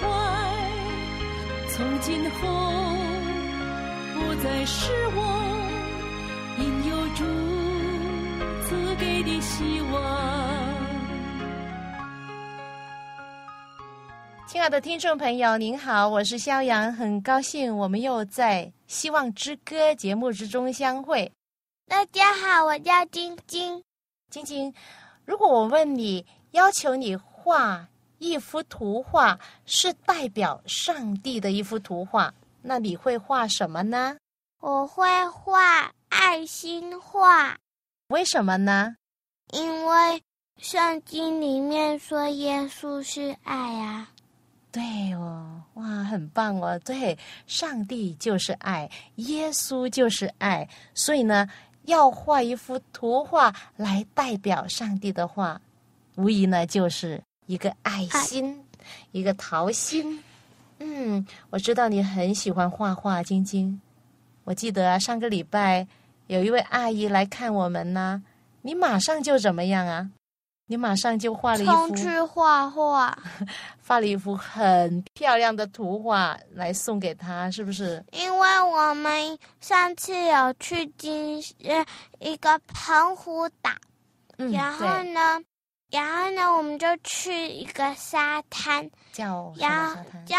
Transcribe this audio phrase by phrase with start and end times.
[0.00, 0.06] 怀，
[1.70, 2.38] 从今后
[4.14, 5.18] 不再是我，
[6.58, 7.24] 因有主
[8.64, 9.92] 赐给的希望。
[14.46, 21.32] 亲爱的听众朋友，您好，我是肖阳，很高兴我们又在《希望之歌》节目之中相会。
[21.88, 23.82] 大家好，我叫晶晶。
[24.30, 24.72] 晶晶，
[25.24, 27.88] 如果我问你，要求你画
[28.22, 29.36] 一幅图画，
[29.66, 34.16] 是代表上帝的一幅图画，那你会画什么呢？
[34.60, 37.58] 我会画爱心画。
[38.10, 38.94] 为什么呢？
[39.52, 40.22] 因为
[40.58, 44.08] 圣经里面说耶稣是爱啊。
[44.70, 46.78] 对哦，哇，很棒哦！
[46.84, 51.48] 对，上帝就是爱，耶稣就是爱，所以呢，
[51.86, 55.60] 要画一幅图画来代表上帝的话。
[56.14, 57.20] 无疑呢，就是
[57.52, 58.64] 一个爱心，
[59.10, 60.24] 一个桃心。
[60.78, 63.78] 嗯，我知道你很喜欢画画，晶晶。
[64.44, 65.86] 我记得上个礼拜
[66.28, 68.22] 有一位阿姨来看我们呢，
[68.62, 70.10] 你马上就怎么样啊？
[70.68, 73.18] 你马上就画了一幅去画画，
[73.86, 78.02] 画了一幅很漂亮的图画来送给她，是不是？
[78.12, 81.84] 因为我们上次有去金呃
[82.18, 83.70] 一个澎湖岛，
[84.38, 85.38] 然后呢。
[85.92, 89.52] 然后呢，我们就去一个沙滩，叫
[90.24, 90.38] 叫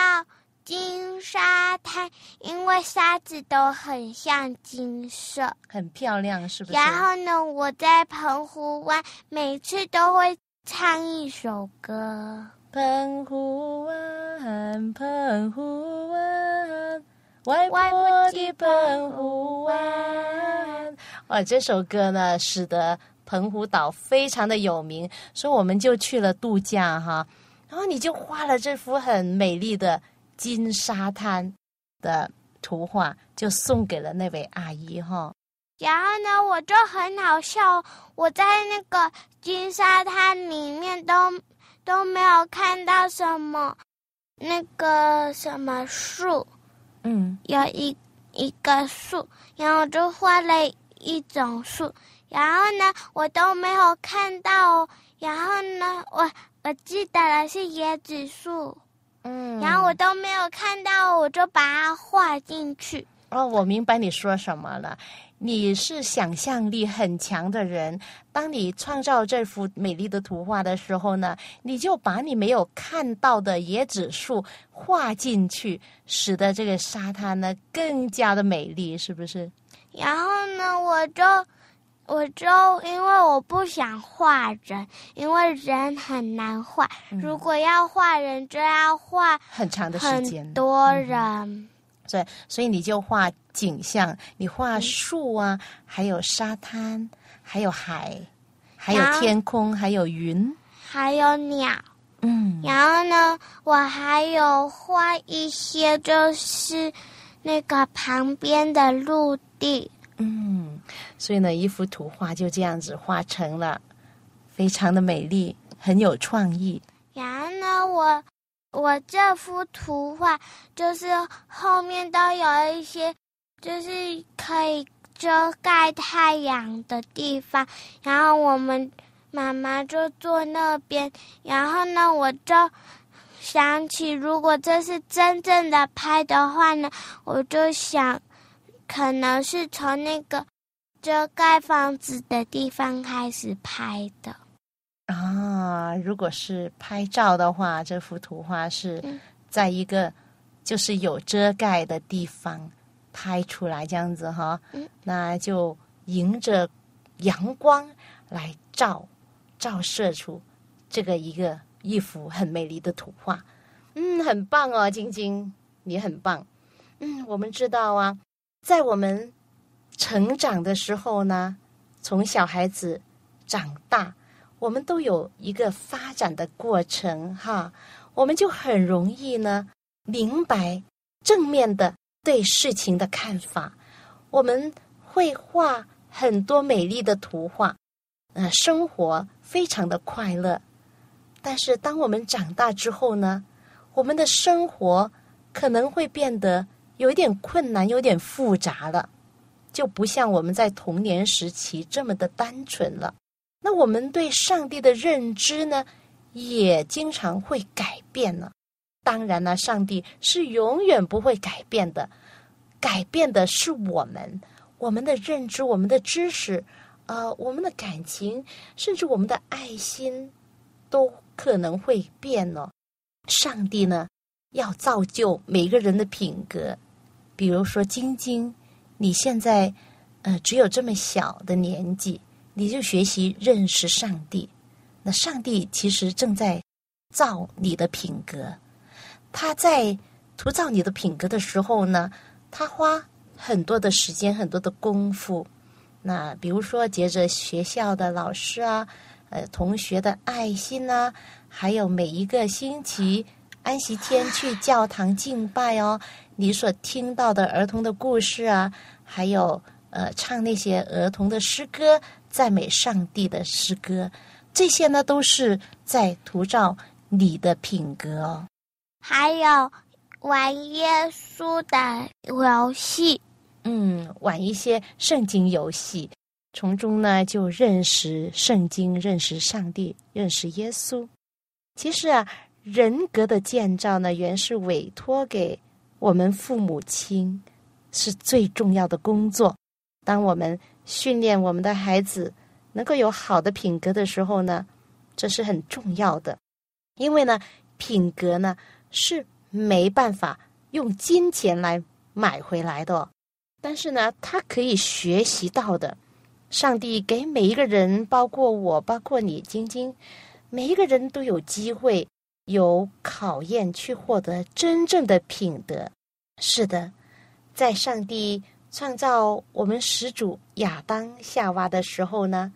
[0.66, 2.10] 金沙滩，
[2.40, 6.76] 因为沙子都很像金色，很漂亮，是不是？
[6.76, 12.48] 然后呢，我在澎湖湾每次都会唱一首歌。
[12.72, 17.04] 澎湖湾，澎湖湾，
[17.46, 20.98] 外婆的澎湖湾。
[21.28, 22.98] 哇，这首歌呢，使得。
[23.26, 27.26] 澎湖岛非常的有名，所以我们就去了度假哈。
[27.70, 30.02] 然后你就画了这幅很美丽的
[30.38, 31.54] 金沙滩
[32.02, 32.30] 的
[32.62, 35.34] 图画，就送给了那位阿姨哈。
[35.80, 37.84] 然后呢，我就很好笑，
[38.16, 39.12] 我在那个
[39.42, 41.14] 金沙滩里面都
[41.84, 43.76] 都没有看到什么
[44.36, 46.46] 那个什么树，
[47.02, 47.98] 嗯，有一
[48.34, 50.54] 一个树，然后我就画了
[51.00, 51.92] 一种树。
[52.34, 54.90] 然后呢，我都没有看到。
[55.20, 56.30] 然后呢，我
[56.64, 58.76] 我记得了是椰子树，
[59.22, 63.08] 嗯，然后我都没有看到，我就把它画进去。
[63.30, 64.98] 哦，我明白你说什么了。
[65.38, 68.00] 你是想象力很强的人，
[68.32, 79.52] 当你创造这幅美丽的图画的时候呢，你就把你没有看到的椰子树画进去，使得这个沙滩呢更加的美丽，是不是？
[79.92, 80.26] 然后
[80.58, 81.24] 呢，我就。
[82.06, 82.46] 我就
[82.84, 86.90] 因为我不想画人，因为人很难画。
[87.10, 91.70] 如果要画人，就要画很长的时间，很多人。
[92.10, 97.10] 对，所以你就画景象，你画树啊，还有沙滩，
[97.42, 98.16] 还有海，
[98.76, 101.72] 还有天空，还有云，还有鸟。
[102.22, 106.92] 嗯，然后呢，我还有画一些，就是
[107.42, 109.90] 那个旁边的陆地。
[110.18, 110.73] 嗯，
[111.18, 113.82] 所以呢，一幅图画就这样子画成了，
[114.50, 116.82] 非常的美丽，很有创意。
[117.14, 118.24] 然后呢，我
[118.72, 120.40] 我这幅图画
[120.76, 121.08] 就是
[121.48, 123.14] 后面都有一些，
[123.62, 124.86] 就是可以
[125.16, 127.66] 遮盖太阳的地方。
[128.02, 128.92] 然后我们
[129.32, 131.12] 妈妈就坐那边。
[131.44, 132.56] 然后呢，我就
[133.40, 136.92] 想起，如果这是真正的拍的话呢，
[137.24, 138.22] 我就想。
[138.86, 140.46] 可能是从那个
[141.04, 144.34] 遮盖房子的地方开始拍的
[145.08, 145.94] 啊。
[145.98, 149.04] 如果是拍照的话，这幅图画是
[149.50, 150.14] 在一个
[150.64, 152.72] 就是有遮盖的地方
[153.12, 154.58] 拍出来，这样子哈。
[155.04, 156.70] 那就迎着
[157.18, 157.86] 阳光
[158.30, 159.06] 来照
[159.60, 160.42] 照射出
[160.90, 163.44] 这个一个一幅很美丽的图画。
[163.96, 165.52] 嗯，很棒哦，晶晶，
[165.84, 166.48] 你很棒。
[167.00, 168.18] 嗯，我们知道啊。
[168.66, 169.34] 在我们
[169.98, 171.56] 成长的时候呢，
[172.02, 173.00] 从小孩子
[173.46, 174.14] 长大，
[174.60, 177.72] 我们都有一个发展的过程哈，
[178.14, 179.70] 我们就很容易呢
[180.06, 180.82] 明白
[181.24, 181.94] 正面的
[182.24, 183.74] 对事情的看法，
[184.30, 184.74] 我们
[185.06, 187.76] 会画很多美丽的图画，
[188.34, 190.62] 呃，生活非常的快乐。
[191.42, 193.44] 但是当我们长大之后呢，
[193.94, 195.12] 我们的生活
[195.52, 196.66] 可能会变得
[196.98, 199.10] 有点困难，有点复杂了，
[199.74, 203.14] 就不像我们在童年时期这么的单纯了。
[203.60, 205.84] 那我们对上帝的认知呢，
[206.32, 208.52] 也经常会改变呢。
[209.04, 212.10] 当然了，上帝是永远不会改变的，
[212.80, 214.42] 改变的是我们，
[214.78, 216.64] 我们的认知、我们的知识，
[217.08, 218.46] 呃，我们的感情，
[218.78, 220.32] 甚至我们的爱心，
[220.90, 222.70] 都可能会变呢。
[223.28, 224.08] 上帝呢，
[224.52, 226.78] 要造就每个人的品格。
[227.36, 228.54] 比如说，晶晶，
[228.98, 229.74] 你现在
[230.22, 232.20] 呃只有这么小的年纪。
[232.56, 234.48] 你就学习认识上帝，
[235.02, 236.62] 那上帝其实正在
[237.12, 238.54] 造你的品格。
[239.32, 239.98] 他在
[240.38, 242.12] 涂造你的品格的时候呢，
[242.52, 243.04] 他花
[243.36, 245.44] 很多的时间、很多的功夫。
[246.04, 248.88] 那比如说，接着学校的老师啊、
[249.32, 251.12] 呃同学的爱心啊，
[251.50, 253.26] 还有每一个星期
[253.64, 256.00] 安息天去教堂敬拜哦，
[256.36, 258.72] 你所听到的儿童的故事啊，
[259.04, 262.00] 还有呃唱那些儿童的诗歌。
[262.30, 264.12] 赞美上帝的诗歌，
[264.56, 266.76] 这些呢都是在涂照
[267.08, 268.48] 你的品格哦。
[269.00, 269.72] 还有
[270.22, 273.22] 玩耶稣的游戏，
[273.66, 276.10] 嗯，玩一些圣经游戏，
[276.54, 281.08] 从中呢就认识圣经，认识上帝，认识耶稣。
[281.76, 282.28] 其实啊，
[282.64, 285.60] 人格的建造呢，原是委托给
[286.00, 287.44] 我们父母亲，
[287.92, 289.54] 是最重要的工作。
[290.06, 292.34] 当我们训练我们的孩子
[292.72, 294.66] 能够有好的品格的时候呢，
[295.18, 296.38] 这是很重要的，
[296.96, 297.38] 因为呢，
[297.78, 298.56] 品格呢
[298.92, 300.40] 是没办法
[300.72, 301.84] 用金钱来
[302.14, 303.10] 买回来的，
[303.62, 305.98] 但是呢，他可以学习到的。
[306.50, 309.94] 上帝给每一个人，包括我，包括你，晶晶，
[310.50, 312.08] 每一个人都有机会
[312.46, 315.90] 有考验去获得真正的品德。
[316.42, 316.92] 是的，
[317.54, 318.44] 在上帝。
[318.76, 322.52] 创造我们始祖亚当夏娃的时候呢，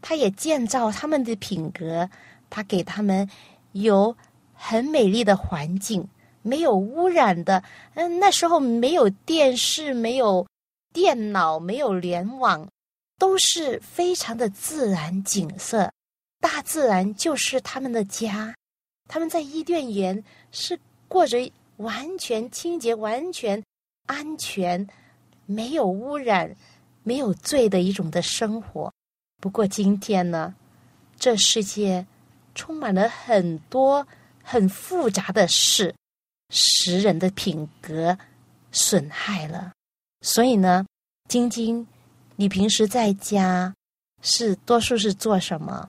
[0.00, 2.08] 他也建造他们的品格，
[2.48, 3.28] 他给他们
[3.72, 4.16] 有
[4.54, 6.08] 很美丽的环境，
[6.42, 7.64] 没有污染的。
[7.94, 10.46] 嗯，那时候没有电视，没有
[10.94, 12.64] 电脑，没有联网，
[13.18, 15.90] 都是非常的自然景色。
[16.38, 18.54] 大自然就是他们的家，
[19.08, 20.22] 他们在伊甸园
[20.52, 21.38] 是过着
[21.76, 23.62] 完全清洁、完全
[24.06, 24.86] 安全。
[25.48, 26.56] 没有污染、
[27.04, 28.92] 没有罪的一种的生活。
[29.40, 30.52] 不过今天呢，
[31.20, 32.04] 这世界
[32.52, 34.04] 充满了很多
[34.42, 35.94] 很复杂的事，
[36.50, 38.18] 使人的品格
[38.72, 39.72] 损害了。
[40.22, 40.84] 所以呢，
[41.28, 41.86] 晶晶，
[42.34, 43.72] 你平时在家
[44.20, 45.86] 是多数是做什么？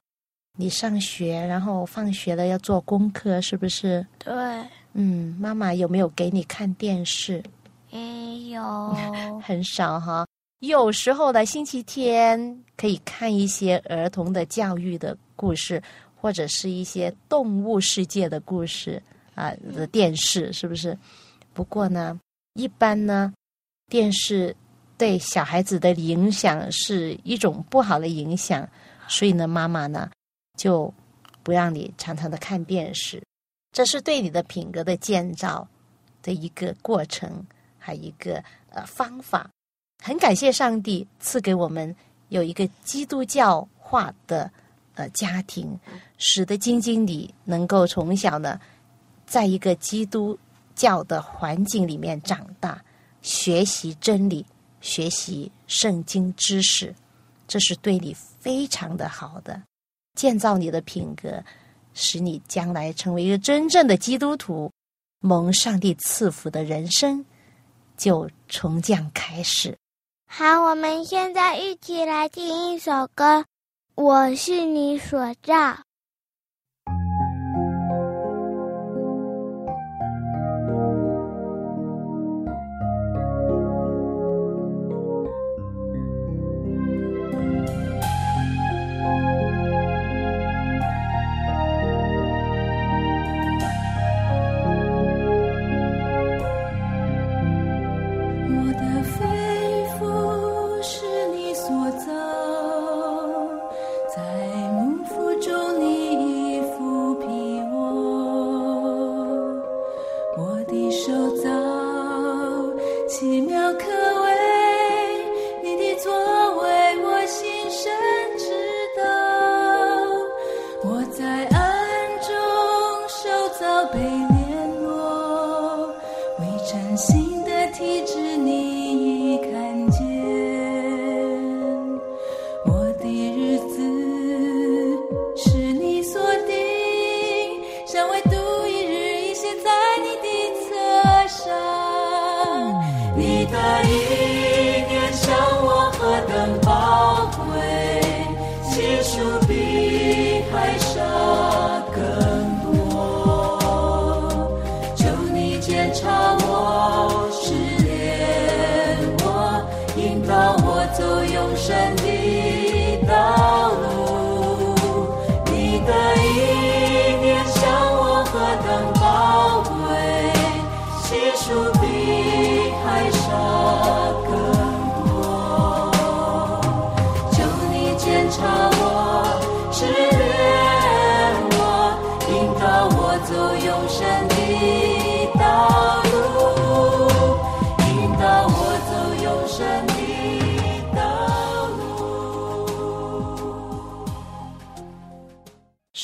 [0.57, 4.06] 你上学，然后放学了要做功课，是不是？
[4.18, 4.33] 对。
[4.94, 7.44] 嗯，妈妈有没有给你看电视？
[7.92, 8.95] 没有，
[9.44, 10.25] 很少哈。
[10.59, 15.81] 有时候的，星期天可以看一些儿童的教育的故事，
[16.15, 18.99] 或者是一些动物世界的故事
[19.35, 20.97] 啊的电视，是不是？
[21.54, 22.19] 不过呢，
[22.56, 23.31] 一般呢，
[23.87, 24.56] 电视
[24.97, 28.68] 对小孩子的影响是一种不好的影响，
[29.07, 30.09] 所以呢，妈妈呢
[30.57, 30.94] 就
[31.42, 33.23] 不让你常常的看电视，
[33.71, 35.66] 这是对你的品格的建造
[36.21, 37.45] 的一个过程。
[37.80, 39.49] 还一个呃方法，
[40.04, 41.95] 很感谢上帝赐给我们
[42.28, 44.52] 有一个基督教化的
[44.95, 45.80] 呃家庭，
[46.18, 48.59] 使得晶晶你能够从小呢，
[49.26, 50.37] 在一个基督
[50.76, 52.83] 教的环境里面长大，
[53.21, 54.45] 学习真理，
[54.81, 56.94] 学习圣经知识，
[57.47, 59.61] 这是对你非常的好的，
[60.18, 61.42] 建造你的品格，
[61.94, 64.69] 使你将来成为一个真正的基督徒，
[65.21, 67.24] 蒙上帝赐福的人生。
[67.95, 69.76] 就从将开始。
[70.28, 73.40] 好，我们现在一起来听一首歌，
[73.95, 75.54] 《我是你所造》。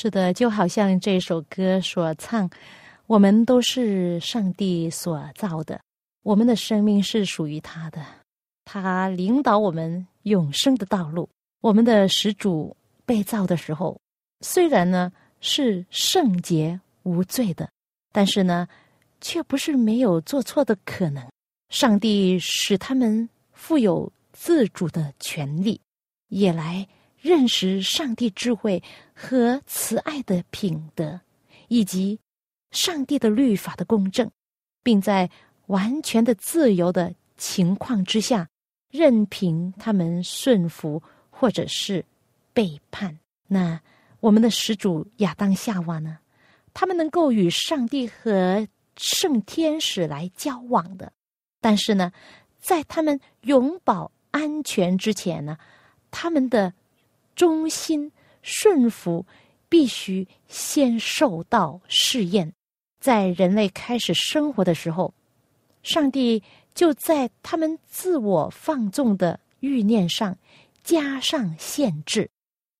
[0.04, 2.50] 是的，就好像这首歌所唱，
[3.06, 5.80] 我们都是上帝所造的，
[6.22, 8.04] 我们的生命是属于他的，
[8.66, 11.26] 他领导我们永生的道路。
[11.62, 13.98] 我们的始祖被造的时候，
[14.42, 17.66] 虽然呢是圣洁无罪的，
[18.12, 18.68] 但是呢，
[19.22, 21.26] 却不是没有做错的可能。
[21.70, 25.80] 上帝使他们富有自主的权利，
[26.28, 26.86] 也来
[27.24, 28.82] 认识上帝智慧
[29.14, 31.18] 和慈爱的品德，
[31.68, 32.20] 以及
[32.70, 34.30] 上帝的律法的公正，
[34.82, 35.30] 并在
[35.68, 38.46] 完全的自由的情况之下，
[38.90, 42.04] 任凭他们顺服或者是
[42.52, 43.18] 背叛。
[43.46, 43.80] 那
[44.20, 46.18] 我们的始祖亚当夏娃呢？
[46.74, 51.10] 他们能够与上帝和圣天使来交往的，
[51.62, 52.12] 但是呢，
[52.60, 55.56] 在他们永保安全之前呢，
[56.10, 56.74] 他们的
[57.34, 58.10] 忠心
[58.42, 59.24] 顺服
[59.68, 62.52] 必须先受到试验。
[63.00, 65.12] 在人类开始生活的时候，
[65.82, 66.42] 上帝
[66.74, 70.36] 就在他们自我放纵的欲念上
[70.82, 72.30] 加上限制。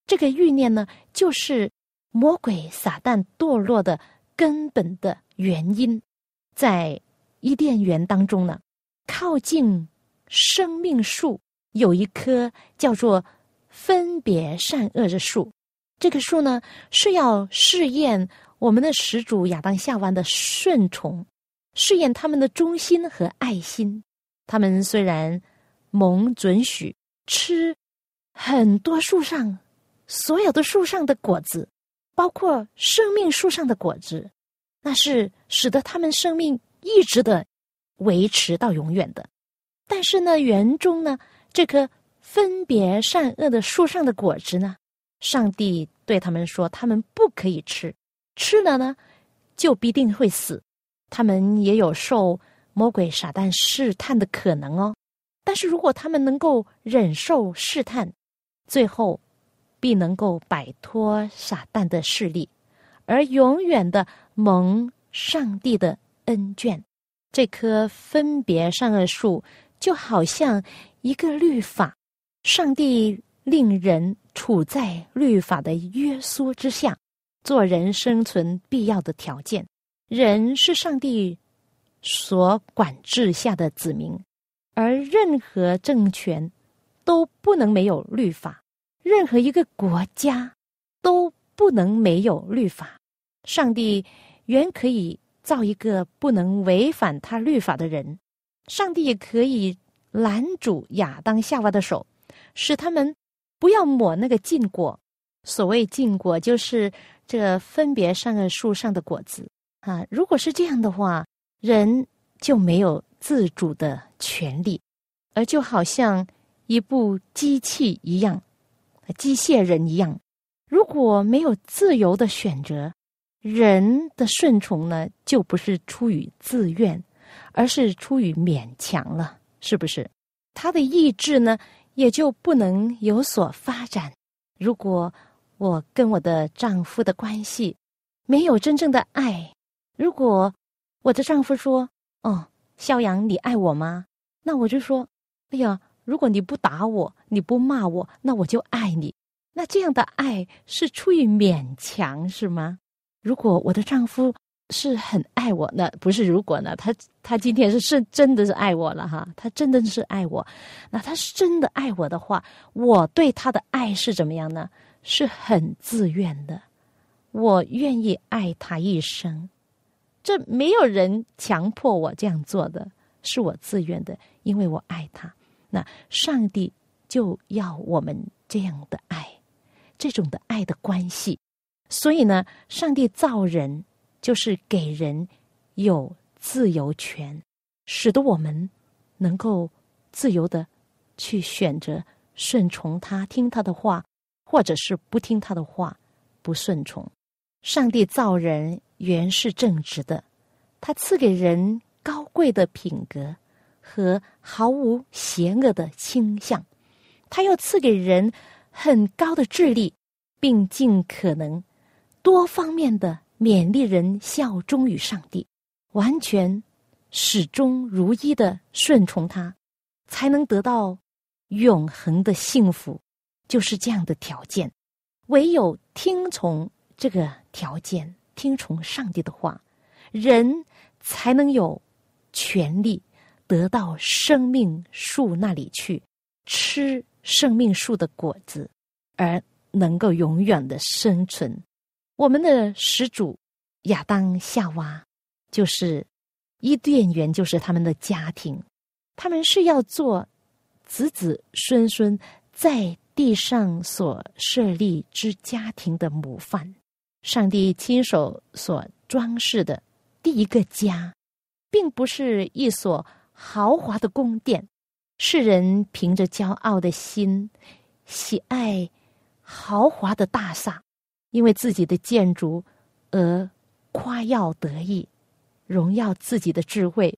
[0.06, 1.70] 这个欲念呢，就是
[2.10, 3.98] 魔鬼撒旦堕落的
[4.36, 6.00] 根本的原因。
[6.54, 7.00] 在
[7.40, 8.60] 伊甸园当中呢，
[9.06, 9.88] 靠近
[10.28, 11.40] 生命树
[11.72, 13.24] 有一棵叫做
[13.74, 15.50] 分别善恶的树。
[15.98, 16.62] 这个树呢，
[16.92, 18.28] 是要试验
[18.60, 21.26] 我们的始祖亚当夏娃的顺从，
[21.74, 24.04] 试验他们的忠心和爱心。
[24.46, 25.42] 他们虽然
[25.90, 26.94] 蒙准许
[27.26, 27.74] 吃
[28.32, 29.58] 很多树上
[30.06, 31.68] 所有的树上的果子，
[32.14, 34.30] 包括生命树上的果子，
[34.82, 37.44] 那是使得他们生命一直的
[37.96, 39.28] 维持到永远的。
[39.88, 41.18] 但是呢，园中呢，
[41.52, 41.88] 这棵
[42.34, 44.74] 分别善恶的树上的果子呢，
[45.20, 47.94] 上帝对他们说，他们不可以吃，
[48.34, 48.96] 吃了呢，
[49.56, 50.60] 就必定会死。
[51.10, 52.40] 他们也有受
[52.72, 54.96] 魔鬼撒旦试探的可能哦。
[55.44, 58.12] 但是如果他们能够忍受试探，
[58.66, 59.20] 最后
[59.78, 62.48] 必能够摆脱撒旦的势力，
[63.06, 66.82] 而永远的蒙上帝的恩眷。
[67.30, 69.44] 这棵分别善恶树
[69.78, 70.60] 就好像
[71.02, 71.96] 一个律法，
[72.44, 76.94] 上帝令人处在律法的约束之下，
[77.42, 79.66] 做人生存必要的条件。
[80.08, 81.38] 人是上帝
[82.02, 84.14] 所管制下的子民，
[84.74, 86.52] 而任何政权
[87.02, 88.62] 都不能没有律法，
[89.02, 90.54] 任何一个国家
[91.00, 93.00] 都不能没有律法。
[93.44, 94.04] 上帝
[94.44, 98.18] 原可以造一个不能违反他律法的人，
[98.66, 99.78] 上帝也可以
[100.10, 102.06] 拦住亚当夏娃的手，
[102.54, 103.14] 使他们
[103.58, 104.98] 不要抹那个禁果。
[105.44, 106.90] 所谓禁果，就是
[107.26, 109.46] 这分别善恶树上的果子
[109.80, 110.04] 啊。
[110.08, 111.26] 如果是这样的话，
[111.60, 112.06] 人
[112.40, 114.80] 就没有自主的权利，
[115.34, 116.26] 而就好像
[116.66, 118.40] 一部机器一样，
[119.18, 120.18] 机械人一样。
[120.66, 122.90] 如果没有自由的选择，
[123.40, 127.04] 人的顺从呢，就不是出于自愿，
[127.52, 130.10] 而是出于勉强了，是不是？
[130.54, 131.58] 他的意志呢，
[131.94, 134.12] 也就不能有所发展。
[134.58, 135.12] 如果
[135.58, 137.76] 我跟我的丈夫的关系
[138.26, 139.52] 没有真正的爱，
[139.96, 140.52] 如果
[141.02, 141.88] 我的丈夫说
[142.22, 142.46] ：“哦，
[142.76, 144.06] 肖阳，你爱我吗？”
[144.42, 145.06] 那我就说
[145.50, 149.14] ：“哎呀，如果你不打我，你不骂我，那我就爱你。”
[149.56, 152.78] 那这样的爱是出于勉强是吗？
[153.22, 154.34] 如果我的丈夫
[154.70, 156.74] 是很爱我，那不是如果呢？
[156.76, 160.46] 他他今天是是真的是爱我了哈，他真的是爱我。
[160.90, 162.42] 那他是真的爱我的话，
[162.72, 164.68] 我对他的爱是怎么样呢？
[165.02, 166.60] 是很自愿的，
[167.32, 169.48] 我愿意爱他一生。
[170.22, 172.90] 这没有人强迫我这样做的，
[173.22, 175.32] 是我自愿的，因为我爱他。
[175.68, 176.72] 那上帝
[177.06, 178.18] 就要我们
[178.48, 179.28] 这样的爱。
[179.96, 181.38] 这种的爱的关系，
[181.88, 183.84] 所以呢，上帝造人
[184.24, 185.28] 就是给人
[185.74, 187.42] 有自由权，
[187.84, 188.70] 使得我们
[189.18, 189.68] 能够
[190.12, 190.66] 自由的
[191.18, 192.02] 去选择
[192.34, 194.02] 顺从他，听他的话，
[194.46, 195.94] 或者是不听他的话，
[196.40, 197.06] 不顺从。
[197.60, 200.24] 上帝造人原是正直的，
[200.80, 203.36] 他赐给人高贵的品格
[203.82, 206.64] 和毫无邪恶的倾向，
[207.28, 208.32] 他又赐给人。
[208.76, 209.94] 很高的智力，
[210.40, 211.62] 并尽可能
[212.22, 215.46] 多方面的勉励人效忠于上帝，
[215.92, 216.62] 完全
[217.10, 219.54] 始终如一的顺从他，
[220.06, 220.98] 才能得到
[221.48, 223.00] 永恒的幸福。
[223.46, 224.70] 就是这样的条件，
[225.26, 229.60] 唯有听从这个条件，听从上帝的话，
[230.12, 230.64] 人
[231.00, 231.80] 才能有
[232.32, 233.02] 权利
[233.46, 236.02] 得到生命树那里去
[236.46, 237.04] 吃。
[237.26, 238.68] 生命树的果子，
[239.16, 241.58] 而能够永远的生存。
[242.24, 243.38] 我们的始祖
[243.82, 245.04] 亚当夏娃，
[245.50, 246.06] 就是
[246.60, 248.58] 伊甸园，就是他们的家庭。
[249.14, 250.26] 他们是要做
[250.86, 252.18] 子子孙孙
[252.50, 256.74] 在地上所设立之家庭的模范。
[257.20, 259.82] 上帝亲手所装饰的
[260.22, 261.14] 第一个家，
[261.70, 264.66] 并不是一所豪华的宫殿。
[265.18, 267.50] 世人凭着骄傲的心，
[268.06, 268.88] 喜爱
[269.42, 270.82] 豪华的大厦，
[271.34, 272.62] 因为自己的建筑
[273.10, 273.50] 而
[273.90, 275.08] 夸耀得意，
[275.66, 277.12] 荣耀自己的智慧。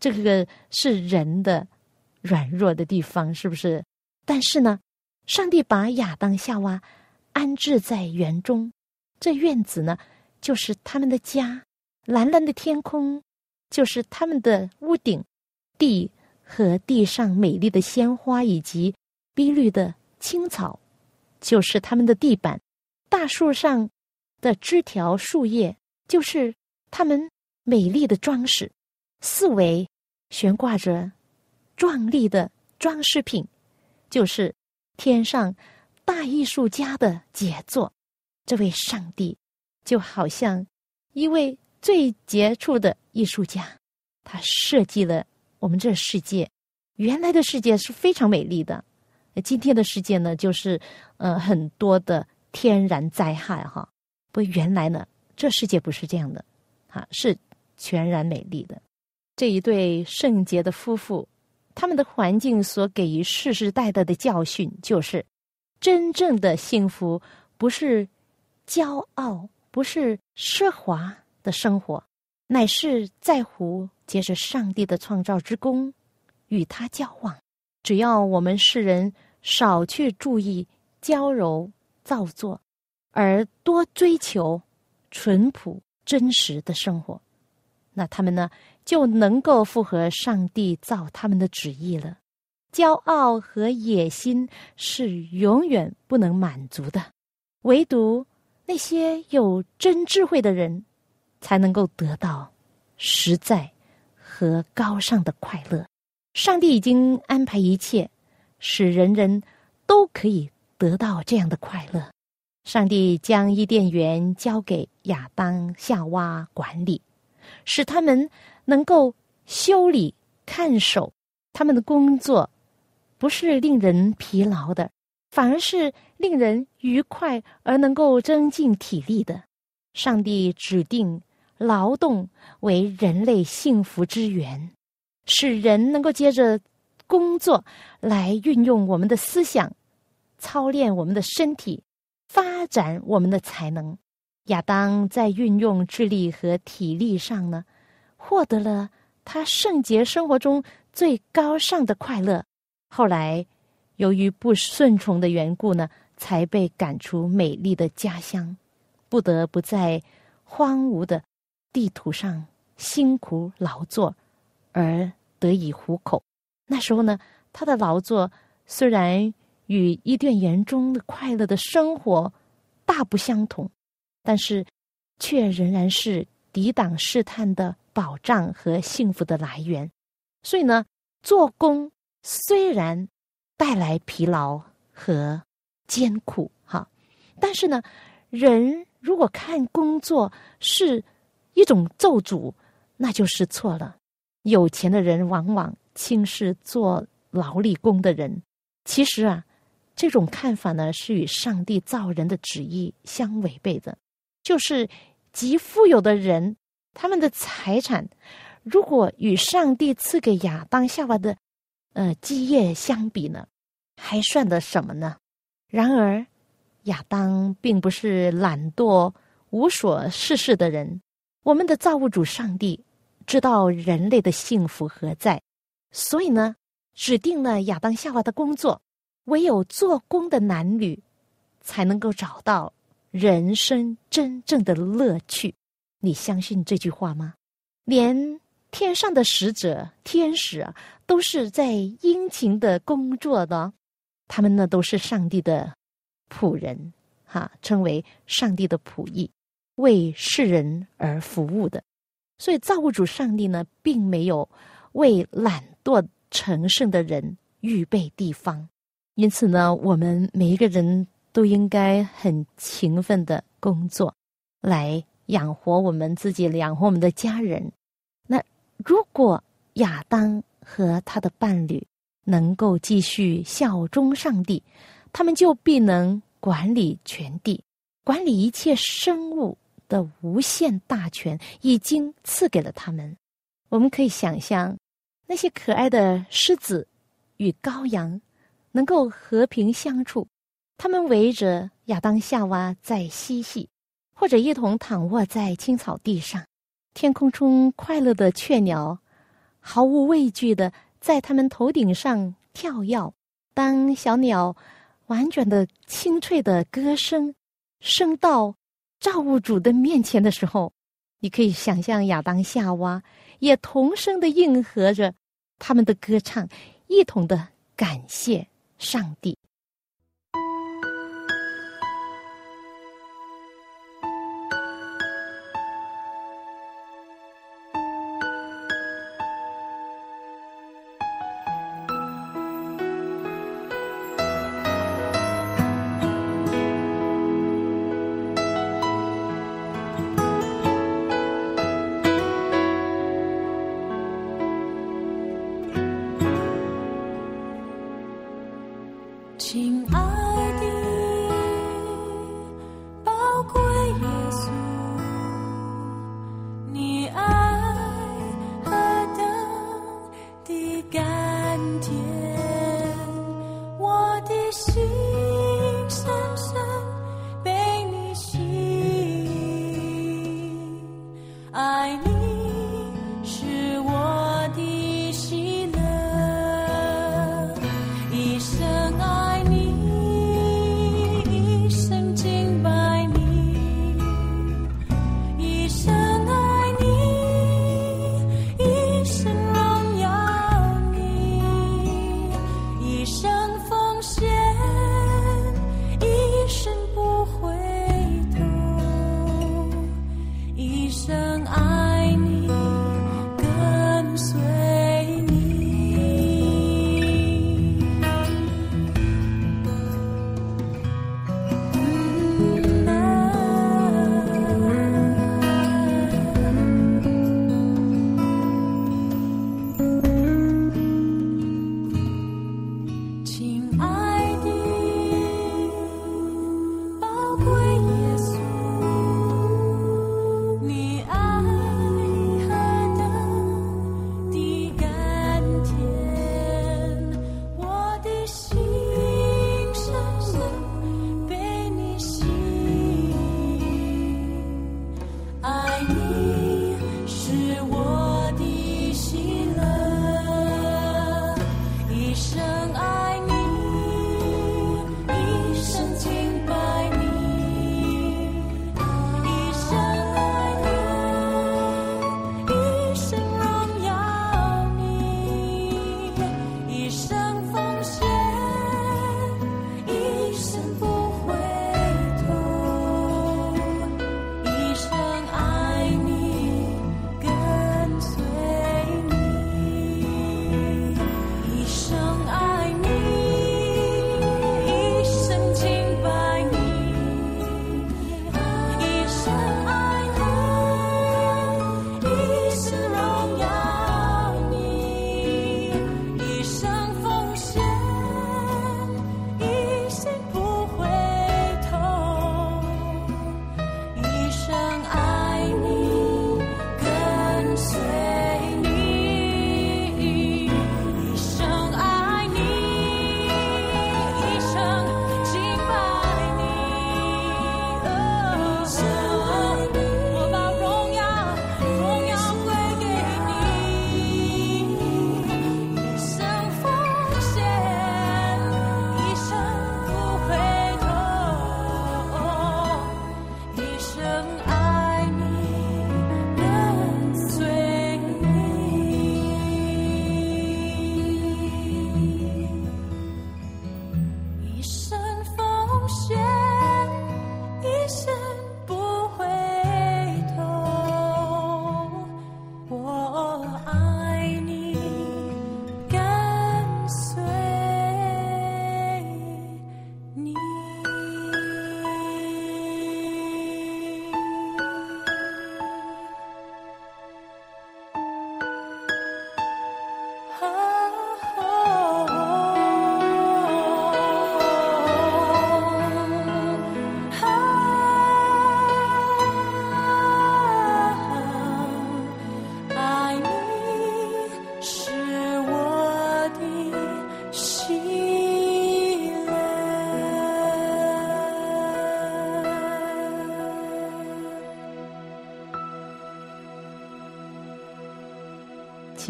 [0.00, 1.68] 这个是人的
[2.22, 3.84] 软弱的地方，是不是？
[4.24, 4.80] 但是呢，
[5.26, 6.80] 上帝把亚当夏娃
[7.34, 8.72] 安置在园中，
[9.20, 9.98] 这院子呢，
[10.40, 11.60] 就是他们的家；
[12.06, 13.22] 蓝蓝的天空，
[13.68, 15.20] 就是他们的屋顶；
[15.76, 16.10] 地。
[16.50, 18.94] 和地上美丽的鲜花以及
[19.34, 20.80] 碧绿的青草，
[21.42, 22.58] 就是他们的地板；
[23.08, 23.88] 大树上
[24.40, 26.54] 的枝条、树叶，就是
[26.90, 27.30] 他们
[27.64, 28.70] 美丽的装饰。
[29.20, 29.88] 四围
[30.30, 31.10] 悬挂着
[31.76, 33.46] 壮丽的装饰品，
[34.10, 34.54] 就是
[34.96, 35.54] 天上
[36.04, 37.92] 大艺术家的杰作。
[38.46, 39.36] 这位上帝
[39.84, 40.66] 就好像
[41.12, 43.76] 一位最杰出的艺术家，
[44.24, 45.26] 他设计了。
[45.58, 46.48] 我们这世界，
[46.94, 48.84] 原来的世界是非常美丽的。
[49.42, 50.80] 今天的世界呢，就是
[51.16, 52.26] 呃很多的
[52.60, 53.88] 天然灾害哈。
[54.32, 56.44] 不，原来呢，这世界不是这样的，
[56.88, 57.38] 哈，是
[57.76, 58.82] 全然美丽的。
[59.36, 61.28] 这一对圣洁的夫妇，
[61.76, 65.24] 他们的环境所给予世世代代的教训，就是
[65.78, 67.22] 真正的幸福
[67.56, 68.08] 不是
[68.66, 72.02] 骄傲，不是奢华的生活，
[72.48, 73.88] 乃是在乎。
[74.04, 75.92] 皆是上帝的创造之功，
[76.48, 77.36] 与他交往。
[77.84, 80.66] 只要我们世人少去注意
[81.00, 81.70] 娇柔
[82.08, 82.58] 造作，
[83.10, 84.62] 而多追求
[85.10, 87.20] 淳朴真实的生活，
[87.92, 88.48] 那他们呢
[88.82, 92.16] 就能够符合上帝造他们的旨意了。
[92.72, 97.12] 骄傲和野心是永远不能满足的，
[97.64, 98.26] 唯独
[98.64, 100.86] 那些有真智慧的人，
[101.42, 102.50] 才能够得到
[102.96, 103.70] 实在。
[104.20, 105.84] 和高尚的快乐，
[106.32, 108.08] 上帝已经安排一切，
[108.60, 109.42] 使人人
[109.84, 112.10] 都可以得到这样的快乐。
[112.64, 117.02] 上帝将伊甸园交给亚当、夏娃管理，
[117.64, 118.30] 使他们
[118.64, 119.14] 能够
[119.44, 120.14] 修理、
[120.46, 121.12] 看守
[121.52, 122.48] 他们的工作，
[123.18, 124.90] 不是令人疲劳的，
[125.30, 129.42] 反而是令人愉快而能够增进体力的。
[129.92, 131.20] 上帝指定。
[131.60, 132.28] 劳动
[132.60, 134.70] 为人类幸福之源，
[135.26, 136.60] 使人能够接着
[137.08, 137.64] 工作
[137.98, 139.68] 来运用我们的思想，
[140.38, 141.82] 操练我们的身体，
[142.28, 143.98] 发展我们的才能。
[144.44, 147.64] 亚当在运用智力和体力上呢，
[148.16, 148.88] 获得了
[149.24, 152.44] 他圣洁生活中最高尚的快乐。
[152.88, 153.44] 后来，
[153.96, 158.56] 由于不顺从的缘故呢，才被赶出美丽的家乡，
[159.08, 160.02] 不得不在
[160.44, 161.22] 荒芜的。
[161.70, 162.46] 地图上
[162.78, 164.16] 辛苦劳作
[164.72, 166.22] 而得以糊口。
[166.66, 167.18] 那时候呢，
[167.52, 168.32] 他的劳作
[168.64, 169.32] 虽然
[169.68, 172.32] 与伊甸园中的快乐的生活
[172.84, 173.70] 大不相同，
[174.22, 174.66] 但是
[175.18, 179.88] 却仍然是抵挡试探的保障和幸福的来源。
[180.42, 180.84] 所以呢，
[181.22, 181.90] 做工
[182.22, 183.08] 虽然
[183.56, 184.60] 带来疲劳
[184.92, 185.42] 和
[185.86, 186.88] 艰苦，哈，
[187.38, 187.82] 但是呢，
[188.30, 191.04] 人如果看工作是
[191.52, 192.52] 一种咒诅，
[192.96, 193.96] 那就是错了。
[194.42, 198.42] 有钱的人往往轻视做劳力工的人，
[198.84, 199.44] 其实啊，
[199.98, 203.98] 这种看法呢是与上帝造人的旨意相违背的。
[204.44, 204.88] 就是
[205.32, 206.56] 极富有的人，
[206.94, 208.08] 他们的财产
[208.62, 211.36] 如果与上帝赐给亚当夏娃的
[211.94, 213.48] 呃基业相比呢，
[213.96, 215.16] 还算得什么呢？
[215.68, 216.24] 然而，
[216.84, 219.12] 亚当并不是懒惰
[219.50, 221.02] 无所事事的人，
[221.42, 222.84] 我们的造物主上帝。
[223.26, 225.42] 知道人类的幸福何在，
[225.90, 226.56] 所以呢，
[226.94, 228.80] 指定了亚当夏娃的工作。
[229.28, 230.98] 唯有做工的男女，
[231.60, 232.72] 才能够找到
[233.10, 235.54] 人生真正的乐趣。
[236.00, 237.34] 你相信这句话吗？
[237.84, 240.74] 连天上的使者、天使啊，
[241.06, 243.72] 都是在殷勤的工作的。
[244.28, 245.74] 他们呢，都是上帝的
[246.30, 246.92] 仆人，
[247.24, 249.30] 哈，称为上帝的仆役，
[249.76, 251.82] 为世人而服务的。
[252.38, 254.48] 所以，造物主上帝呢，并没有
[254.92, 258.68] 为懒惰成圣的人预备地方。
[259.18, 264.14] 因此呢，我们每一个人都应该很勤奋的工作，
[264.60, 267.72] 来养活我们自己，养活我们的家人。
[268.28, 268.40] 那
[268.76, 269.42] 如果
[269.74, 271.84] 亚当和他的伴侣
[272.22, 274.62] 能够继续效忠上帝，
[275.12, 277.60] 他们就必能管理全地，
[278.04, 279.58] 管理一切生物。
[279.88, 283.16] 的无限大权已经赐给了他们。
[283.70, 284.76] 我们可以想象，
[285.26, 286.86] 那些可爱的狮子
[287.38, 288.20] 与羔羊
[288.72, 290.28] 能够和平相处，
[290.76, 293.68] 他们围着亚当夏娃在嬉戏，
[294.14, 296.44] 或者一同躺卧在青草地上。
[296.94, 298.98] 天空中快乐的雀鸟，
[299.60, 303.12] 毫无畏惧的在他们头顶上跳跃。
[303.54, 304.56] 当小鸟
[305.06, 307.34] 婉转的清脆的歌声
[307.80, 308.54] 升到。
[309.00, 310.72] 造物主的面前的时候，
[311.20, 313.00] 你可以想象亚当夏娃
[313.38, 315.14] 也同声的应和着
[315.60, 316.48] 他们的歌唱，
[316.88, 318.48] 一同的感谢
[318.78, 319.36] 上帝。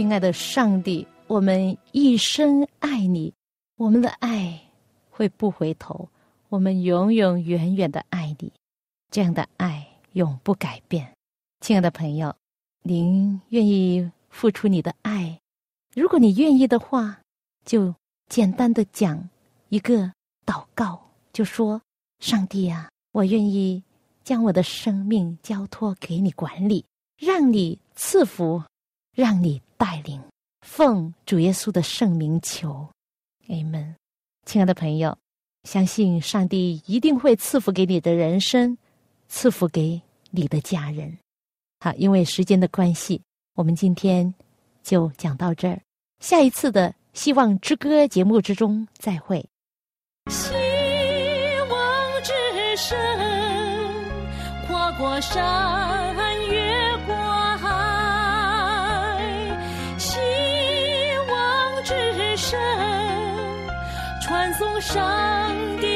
[0.09, 3.31] 亲爱的上帝，我们一生爱你，
[3.77, 4.59] 我们的爱
[5.11, 6.09] 会不回头，
[6.49, 8.51] 我们永永远远的爱你，
[9.11, 11.13] 这样的爱永不改变。
[11.61, 12.35] 亲爱的朋友，
[12.83, 15.39] 您愿意付出你的爱？
[15.95, 17.21] 如果你愿意的话，
[17.67, 17.95] 就
[18.31, 19.29] 简单的讲
[19.69, 20.11] 一个
[20.47, 20.99] 祷告，
[21.35, 21.79] 就说
[22.19, 23.85] ：“上帝啊，我愿意
[24.25, 26.83] 将我的生命交托给你管理，
[27.19, 28.63] 让你赐福，
[29.15, 30.21] 让你带领。
[30.67, 32.87] 奉主耶稣的圣名求
[33.49, 33.95] ，amen。”
[34.45, 35.17] 亲爱的朋友，
[35.65, 38.77] 相信上帝一定会赐福给你的人生，
[39.29, 41.17] 赐福给你的家人。
[41.81, 43.23] 好，因为时间的关系，
[43.55, 44.35] 我们今天
[44.83, 45.81] 就讲到这儿。
[46.19, 49.47] 下一次的《希望之歌》节目之中再会。
[50.31, 50.51] 希
[51.71, 52.33] 望之
[52.77, 52.99] 声，
[54.67, 56.28] 跨过山，
[64.81, 64.97] 上
[65.81, 65.88] 帝